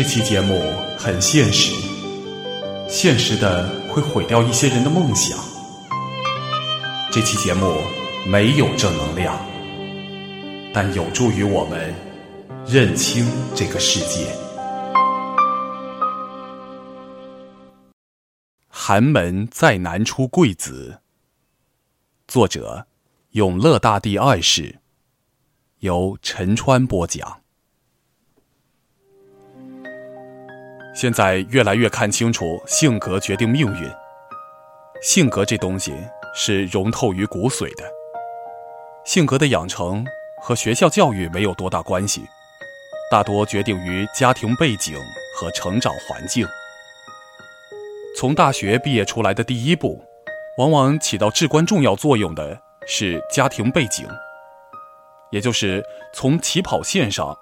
[0.00, 0.62] 这期节目
[0.96, 1.74] 很现实，
[2.88, 5.36] 现实的会毁掉一些人的梦想。
[7.10, 7.74] 这期节目
[8.24, 9.36] 没有正能量，
[10.72, 11.92] 但有助于我们
[12.64, 14.32] 认清这个世界。
[18.68, 21.00] 寒门再难出贵子。
[22.28, 22.86] 作者：
[23.30, 24.78] 永乐大帝二世，
[25.80, 27.40] 由陈川播讲。
[31.00, 33.88] 现在越来越看清楚，性格决定命运。
[35.00, 35.94] 性格这东西
[36.34, 37.84] 是融透于骨髓的。
[39.04, 40.04] 性格的养成
[40.42, 42.26] 和学校教育没有多大关系，
[43.12, 44.96] 大多决定于家庭背景
[45.36, 46.44] 和成长环境。
[48.16, 50.02] 从大学毕业出来的第一步，
[50.56, 54.04] 往往起到至关重要作用的是家庭背景，
[55.30, 55.80] 也就是
[56.12, 57.38] 从起跑线上，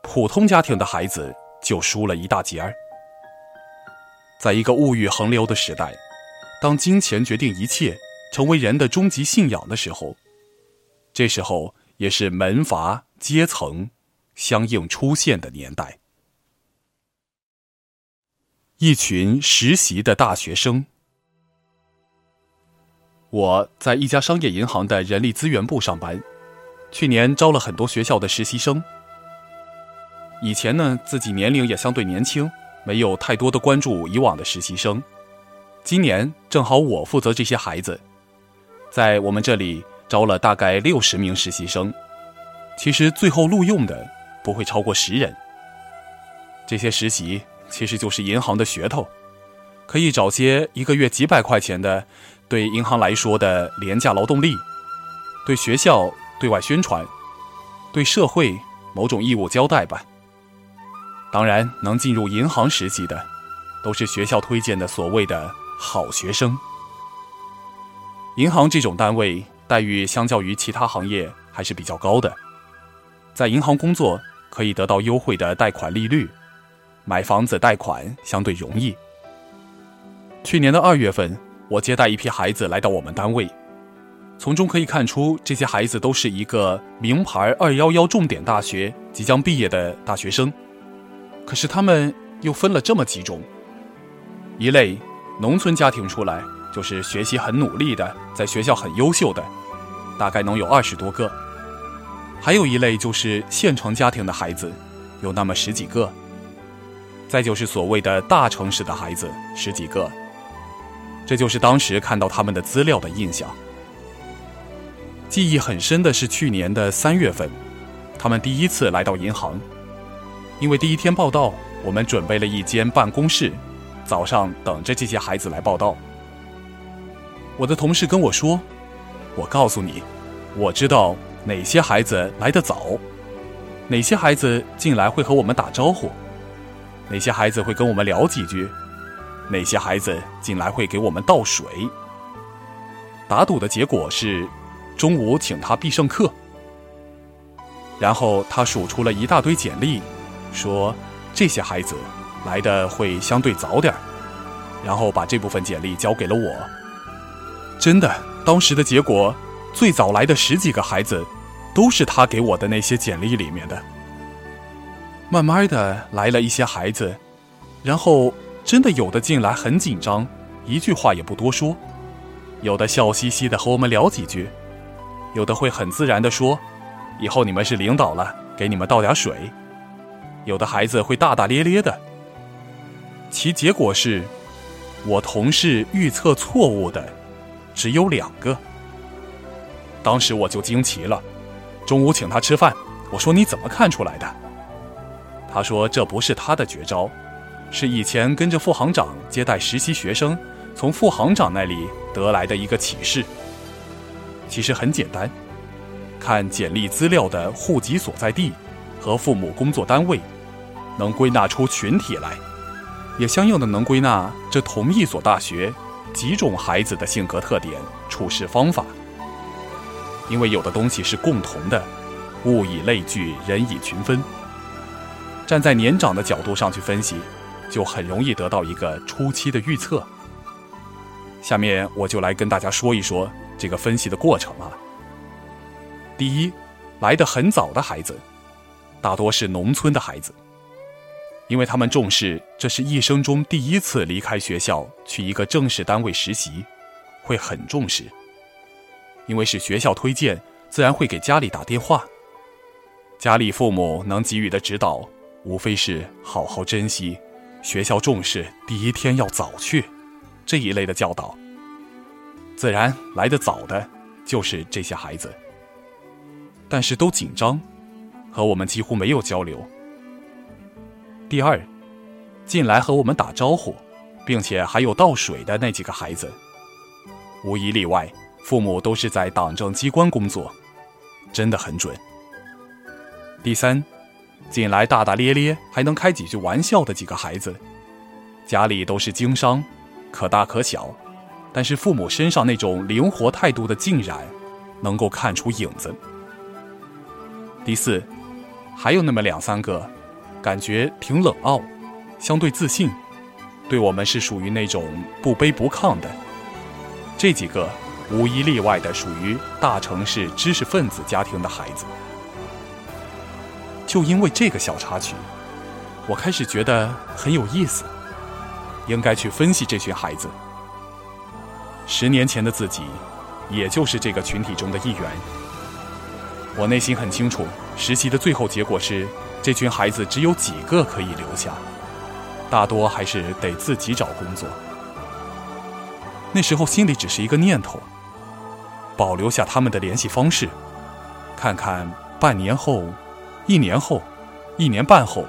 [0.00, 2.72] 普通家庭的孩子就输了一大截儿。
[4.40, 5.94] 在一个物欲横流的时代，
[6.62, 7.98] 当金钱决定一切，
[8.32, 10.16] 成为人的终极信仰的时候，
[11.12, 13.90] 这时候也是门阀阶层
[14.34, 15.98] 相应出现的年代。
[18.78, 20.86] 一群实习的大学生，
[23.28, 26.18] 我在一家商业银行的人力资源部上班，
[26.90, 28.82] 去年招了很多学校的实习生。
[30.42, 32.50] 以前呢，自己年龄也相对年轻。
[32.84, 35.02] 没有太多的关注以往的实习生，
[35.84, 38.00] 今年正好我负责这些孩子，
[38.90, 41.92] 在我们这里招了大概六十名实习生，
[42.78, 44.08] 其实最后录用的
[44.42, 45.34] 不会超过十人。
[46.66, 49.06] 这些实习其实就是银行的噱头，
[49.86, 52.04] 可以找些一个月几百块钱的，
[52.48, 54.56] 对银行来说的廉价劳动力，
[55.46, 57.04] 对学校对外宣传，
[57.92, 58.56] 对社会
[58.94, 60.04] 某种义务交代吧。
[61.32, 63.24] 当然，能进入银行实习的，
[63.84, 66.58] 都是学校推荐的所谓的好学生。
[68.36, 72.34] 银行这种单位待遇相较于其他行业还是比较高的，
[73.32, 76.28] 在银行工作可以得到优惠的贷款利率，
[77.04, 78.96] 买房子贷款相对容易。
[80.42, 81.38] 去年的二月份，
[81.68, 83.48] 我接待一批孩子来到我们单位，
[84.36, 90.52] 从中可以看出，这些孩子都是一个名牌二幺幺重点大学即将毕业的大学生。
[91.50, 93.42] 可是他们又分了这么几种：
[94.56, 94.96] 一类
[95.40, 96.40] 农村家庭出来，
[96.72, 99.42] 就是学习很努力的，在学校很优秀的，
[100.16, 101.28] 大概能有二十多个；
[102.40, 104.70] 还有一类就是县城家庭的孩子，
[105.22, 106.08] 有那么十几个；
[107.28, 110.08] 再就是所谓的大城市的孩子，十几个。
[111.26, 113.50] 这就是当时看到他们的资料的印象。
[115.28, 117.50] 记忆很深的是去年的三月份，
[118.16, 119.58] 他们第一次来到银行。
[120.60, 123.50] 因为第一天报道，我们准备了一间办公室，
[124.04, 125.96] 早上等着这些孩子来报道。
[127.56, 128.60] 我的同事跟我说
[129.34, 130.02] ：“我告诉你，
[130.54, 132.98] 我知道哪些孩子来得早，
[133.88, 136.10] 哪些孩子进来会和我们打招呼，
[137.08, 138.68] 哪些孩子会跟我们聊几句，
[139.48, 141.66] 哪些孩子进来会给我们倒水。”
[143.26, 144.46] 打赌的结果是，
[144.94, 146.30] 中午请他必胜客。
[147.98, 150.02] 然后他数出了一大堆简历。
[150.52, 150.94] 说
[151.34, 151.94] 这些孩子
[152.46, 153.94] 来的会相对早点
[154.84, 156.54] 然后把这部分简历交给了我。
[157.78, 158.14] 真的，
[158.44, 159.34] 当时的结果，
[159.72, 161.24] 最早来的十几个孩子，
[161.74, 163.82] 都是他给我的那些简历里面的。
[165.28, 167.16] 慢慢的来了一些孩子，
[167.82, 168.34] 然后
[168.64, 170.26] 真的有的进来很紧张，
[170.66, 171.74] 一句话也不多说；
[172.62, 174.46] 有的笑嘻嘻的和我们聊几句；
[175.34, 176.58] 有的会很自然的说
[177.20, 179.50] ：“以后你们是领导了，给你们倒点水。”
[180.46, 182.00] 有的孩子会大大咧咧的，
[183.30, 184.22] 其结果是，
[185.06, 187.06] 我同事预测错误的
[187.74, 188.56] 只有两个。
[190.02, 191.22] 当时我就惊奇了，
[191.86, 192.74] 中午请他吃饭，
[193.12, 194.34] 我说你怎么看出来的？
[195.52, 197.10] 他说这不是他的绝招，
[197.70, 200.36] 是以前跟着副行长接待实习学生，
[200.74, 203.22] 从副行长那里得来的一个启示。
[204.48, 205.30] 其实很简单，
[206.18, 208.52] 看简历资料的户籍所在地。
[209.02, 210.20] 和父母工作单位，
[211.00, 212.36] 能归纳出群体来，
[213.18, 215.72] 也相应的能归纳这同一所大学
[216.12, 217.80] 几种孩子的性格特点、
[218.10, 218.84] 处事方法。
[220.28, 221.82] 因为有的东西是共同的，
[222.44, 224.22] 物以类聚，人以群分。
[225.46, 227.16] 站在年长的角度上去分析，
[227.70, 230.06] 就很容易得到一个初期的预测。
[231.40, 234.70] 下面我就来跟大家说一说这个分析的过程啊。
[236.18, 236.52] 第一，
[237.00, 238.16] 来的很早的孩子。
[239.02, 240.30] 大多是农村的孩子，
[241.50, 246.64] 因为他们重视这是一生中第一次离开学校去一个正式单位实习，
[247.24, 248.04] 会很重视。
[249.26, 252.06] 因为是学校推荐，自然会给家里打电话。
[253.18, 255.04] 家里父母能给予的指导，
[255.42, 257.18] 无非是好好珍惜，
[257.62, 259.84] 学校重视，第一天要早去，
[260.46, 261.36] 这一类的教导。
[262.56, 263.84] 自然来得早的，
[264.24, 265.34] 就是这些孩子。
[266.68, 267.60] 但是都紧张，
[268.30, 269.68] 和我们几乎没有交流。
[271.30, 271.64] 第二，
[272.44, 273.72] 进来和我们打招呼，
[274.26, 276.28] 并且还有倒水的那几个孩子，
[277.44, 278.12] 无一例外，
[278.42, 280.52] 父母都是在党政机关工作，
[281.32, 281.96] 真的很准。
[283.44, 283.80] 第三，
[284.50, 287.54] 进来大大咧咧，还能开几句玩笑的几个孩子，
[288.44, 289.62] 家里都是经商，
[290.10, 290.92] 可大可小，
[291.52, 294.18] 但是父母身上那种灵活态度的浸染，
[294.82, 295.94] 能够看出影子。
[297.64, 298.02] 第四，
[298.76, 299.88] 还有那么两三个。
[300.42, 301.60] 感觉挺冷傲，
[302.18, 302.90] 相对自信，
[303.68, 304.84] 对我们是属于那种
[305.20, 306.10] 不卑不亢的。
[307.18, 307.68] 这几个
[308.10, 311.84] 无一例外的属于大城市知识分子家庭的孩子。
[313.86, 315.14] 就因为这个小插曲，
[316.06, 317.84] 我开始觉得很有意思，
[318.86, 320.26] 应该去分析这群孩子。
[321.86, 322.82] 十年前的自己，
[323.50, 325.10] 也就是这个群体中的一员。
[326.56, 327.46] 我内心很清楚，
[327.76, 329.06] 实习的最后结果是。
[329.42, 331.52] 这群孩子只有几个可以留下，
[332.50, 334.48] 大多还是得自己找工作。
[336.32, 337.80] 那时候心里只是一个念头：
[338.96, 340.48] 保留下他们的联系方式，
[341.36, 341.90] 看看
[342.20, 342.84] 半年后、
[343.46, 344.02] 一年后、
[344.56, 345.24] 一年半后，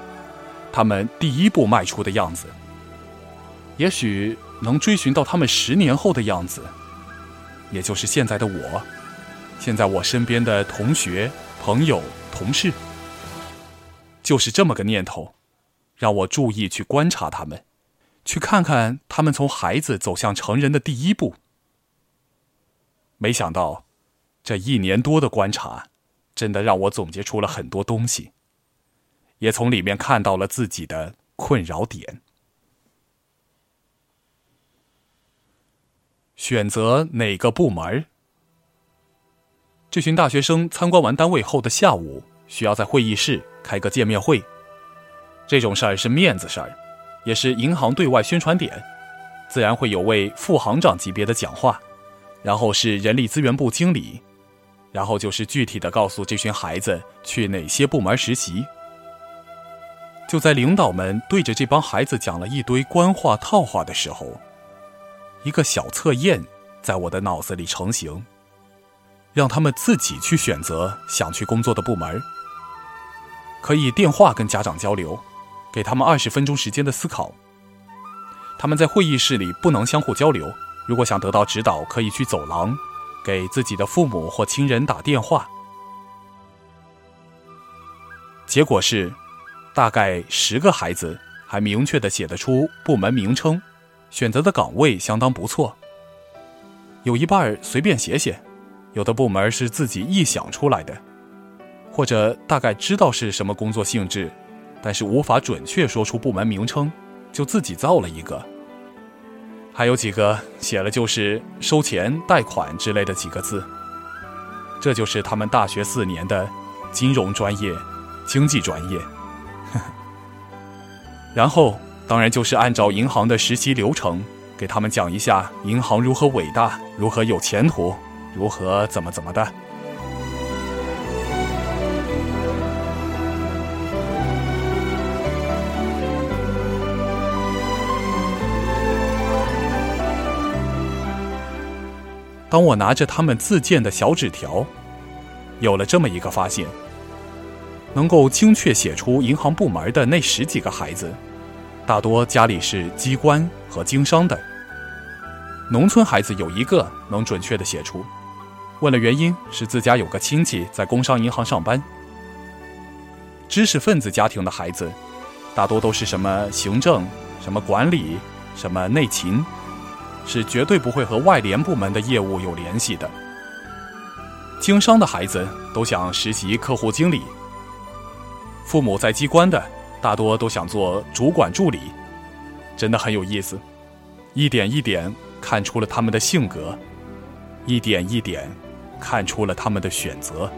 [0.70, 2.46] 他们第一步迈出的样子。
[3.78, 6.62] 也许能追寻到他们十年后的样子，
[7.70, 8.82] 也就是现在的我，
[9.58, 11.30] 现在我身边的同学、
[11.64, 12.70] 朋友、同事。
[14.22, 15.34] 就是这么个念头，
[15.96, 17.64] 让我注意去观察他们，
[18.24, 21.34] 去看看他们从孩子走向成人的第一步。
[23.18, 23.84] 没想到，
[24.42, 25.88] 这一年多的观察，
[26.34, 28.32] 真的让我总结出了很多东西，
[29.38, 32.20] 也从里面看到了自己的困扰点。
[36.34, 38.06] 选择哪个部门？
[39.90, 43.42] 这群大学生参观完单位后的下午，需要在会议室。
[43.62, 44.42] 开个见面会，
[45.46, 46.76] 这种事儿是面子事儿，
[47.24, 48.82] 也是银行对外宣传点，
[49.48, 51.80] 自然会有位副行长级别的讲话，
[52.42, 54.20] 然后是人力资源部经理，
[54.90, 58.66] 然后就是具体的告诉这群孩子去哪些部门实习。
[60.28, 64.38] 就在领导们对着这帮孩子讲了一堆官话套话的时候，
[65.44, 66.44] 一个小测验
[66.82, 68.26] 在我的脑子里成型，
[69.32, 72.20] 让他们自己去选择想去工作的部门。
[73.62, 75.18] 可以电话跟家长交流，
[75.72, 77.32] 给他们二十分钟时间的思考。
[78.58, 80.52] 他们在会议室里不能相互交流，
[80.86, 82.76] 如果想得到指导，可以去走廊，
[83.24, 85.48] 给自己的父母或亲人打电话。
[88.46, 89.12] 结果是，
[89.72, 93.62] 大概十个孩子还明确的写得出部门名称，
[94.10, 95.74] 选择的岗位相当不错。
[97.04, 98.40] 有一半随便写写，
[98.92, 100.96] 有的部门是自己臆想出来的。
[101.92, 104.30] 或者大概知道是什么工作性质，
[104.82, 106.90] 但是无法准确说出部门名称，
[107.30, 108.42] 就自己造了一个。
[109.74, 113.62] 还有几个写了就是收钱、贷款之类的几个字。
[114.80, 116.48] 这就是他们大学四年的
[116.90, 117.72] 金融专业、
[118.26, 118.98] 经济专业。
[121.34, 121.78] 然后
[122.08, 124.22] 当然就是按照银行的实习流程，
[124.58, 127.94] 给他们讲一下银行如何伟大、如何有前途、
[128.34, 129.46] 如何怎么怎么的。
[142.52, 144.66] 当我拿着他们自荐的小纸条，
[145.60, 146.66] 有了这么一个发现：
[147.94, 151.10] 能够精确写出银行部门的那十几个孩子，
[151.86, 154.38] 大多家里是机关和经商的。
[155.70, 158.04] 农村孩子有一个能准确的写出，
[158.80, 161.82] 问了原因，是自家有个亲戚在工商银行上班。
[163.48, 164.92] 知识分子家庭的孩子，
[165.54, 167.02] 大多都是什么行政、
[167.42, 168.18] 什么管理、
[168.54, 169.42] 什么内勤。
[170.26, 173.10] 是绝对不会和外联部门的业务有联系的。
[174.60, 177.22] 经商的孩子都想实习客户经理，
[178.64, 179.62] 父母在机关的
[180.00, 181.80] 大多都想做主管助理，
[182.76, 183.58] 真的很有意思。
[184.34, 186.78] 一点一点看出了他们的性格，
[187.66, 188.50] 一点一点
[189.00, 190.50] 看出了他们的选择。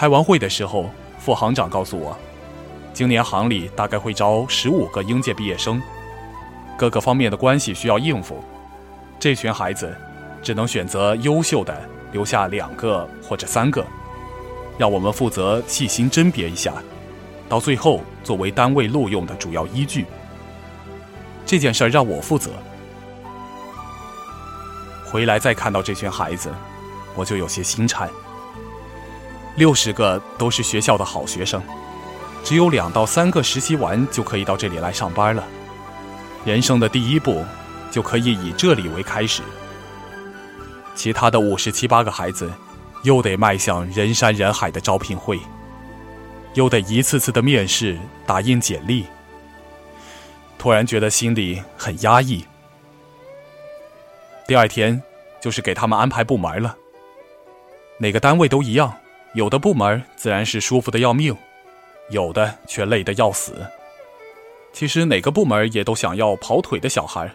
[0.00, 0.88] 开完会的时候，
[1.18, 2.16] 副行长告诉我，
[2.94, 5.78] 今年行里大概会招十五个应届毕业生，
[6.78, 8.42] 各个方面的关系需要应付，
[9.18, 9.94] 这群孩子
[10.42, 11.78] 只能选择优秀的
[12.12, 13.84] 留下两个或者三个，
[14.78, 16.72] 让我们负责细心甄别一下，
[17.46, 20.06] 到最后作为单位录用的主要依据。
[21.44, 22.52] 这件事让我负责。
[25.04, 26.50] 回来再看到这群孩子，
[27.14, 28.08] 我就有些心颤。
[29.60, 31.62] 六十个都是学校的好学生，
[32.42, 35.46] 只有两到三个实习完就可以到这里来上班了。
[36.46, 37.44] 人生的第一步
[37.90, 39.42] 就可以以这里为开始，
[40.94, 42.50] 其他的五十七八个孩子
[43.02, 45.38] 又得迈向人山人海的招聘会，
[46.54, 49.04] 又得一次次的面试、打印简历。
[50.56, 52.42] 突然觉得心里很压抑。
[54.48, 55.02] 第二天
[55.38, 56.74] 就是给他们安排部门了。
[57.98, 58.94] 哪个单位都一样，
[59.34, 61.36] 有的部门自然是舒服的要命，
[62.10, 63.54] 有的却累得要死。
[64.72, 67.30] 其实哪个部门也都想要跑腿的小孩，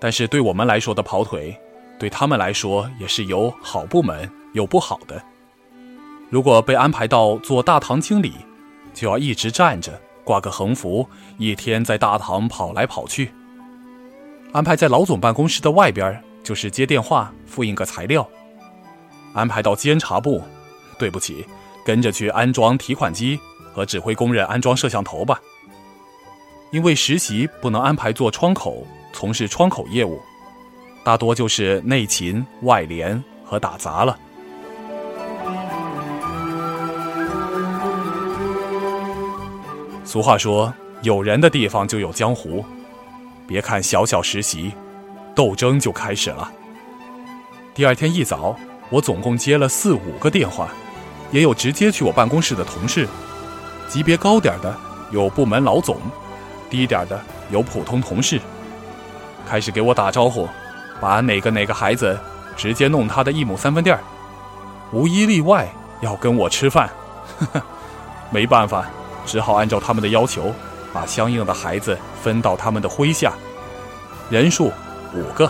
[0.00, 1.56] 但是对我们来说的跑腿，
[1.98, 5.22] 对他们来说也是有好部门有不好的。
[6.30, 8.32] 如果被安排到做大堂经理，
[8.94, 10.00] 就要一直站着。
[10.24, 11.04] 挂个横幅，
[11.36, 13.32] 一天在大堂跑来跑去。
[14.52, 18.28] 安排在老总办公室的外边，就是接电话、复印个材料。
[19.34, 20.40] 安排到监察部，
[21.02, 21.44] 对不起，
[21.84, 23.36] 跟着去安装提款机
[23.74, 25.40] 和指挥工人安装摄像头吧。
[26.70, 30.20] 因为实习不能安排做窗口，从事窗口业务，
[31.02, 34.16] 大多就是内勤、外联和打杂了。
[40.04, 42.64] 俗话说：“有人的地方就有江湖。”
[43.48, 44.72] 别看小小实习，
[45.34, 46.52] 斗争就开始了。
[47.74, 48.56] 第二天一早，
[48.88, 50.68] 我总共接了四五个电话，
[51.32, 53.08] 也有直接去我办公室的同事。
[53.88, 54.72] 级别高点的
[55.10, 55.98] 有部门老总，
[56.70, 57.20] 低点的
[57.50, 58.40] 有普通同事。
[59.48, 60.48] 开始给我打招呼，
[61.00, 62.16] 把哪个哪个孩子
[62.56, 63.98] 直接弄他的一亩三分地儿，
[64.92, 65.68] 无一例外
[66.00, 66.88] 要跟我吃饭。
[68.30, 68.86] 没办法。
[69.24, 70.52] 只好按照他们的要求，
[70.92, 73.32] 把相应的孩子分到他们的麾下，
[74.28, 74.72] 人数
[75.14, 75.48] 五个，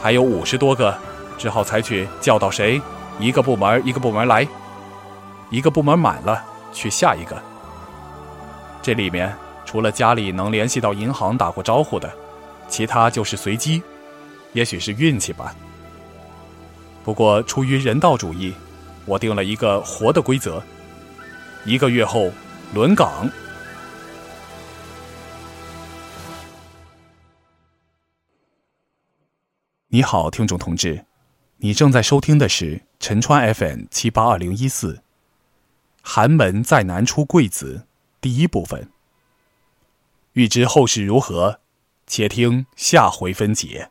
[0.00, 0.96] 还有五十多个，
[1.36, 2.80] 只好采取叫到谁，
[3.18, 4.46] 一个部门一个部门来，
[5.50, 7.40] 一个部门满了去下一个。
[8.82, 12.12] 这里面除了家里能联系到银行打过招呼的，
[12.68, 13.82] 其他就是随机，
[14.52, 15.54] 也许是运气吧。
[17.02, 18.54] 不过出于人道主义，
[19.06, 20.62] 我定了一个活的规则。
[21.64, 22.30] 一个月后，
[22.74, 23.28] 轮岗。
[29.88, 31.04] 你好，听众同志，
[31.58, 35.02] 你正在收听的是陈川 FM 七八二零一四。
[36.02, 37.86] 寒门再难出贵子，
[38.20, 38.90] 第一部分。
[40.34, 41.60] 欲知后事如何，
[42.06, 43.90] 且听下回分解。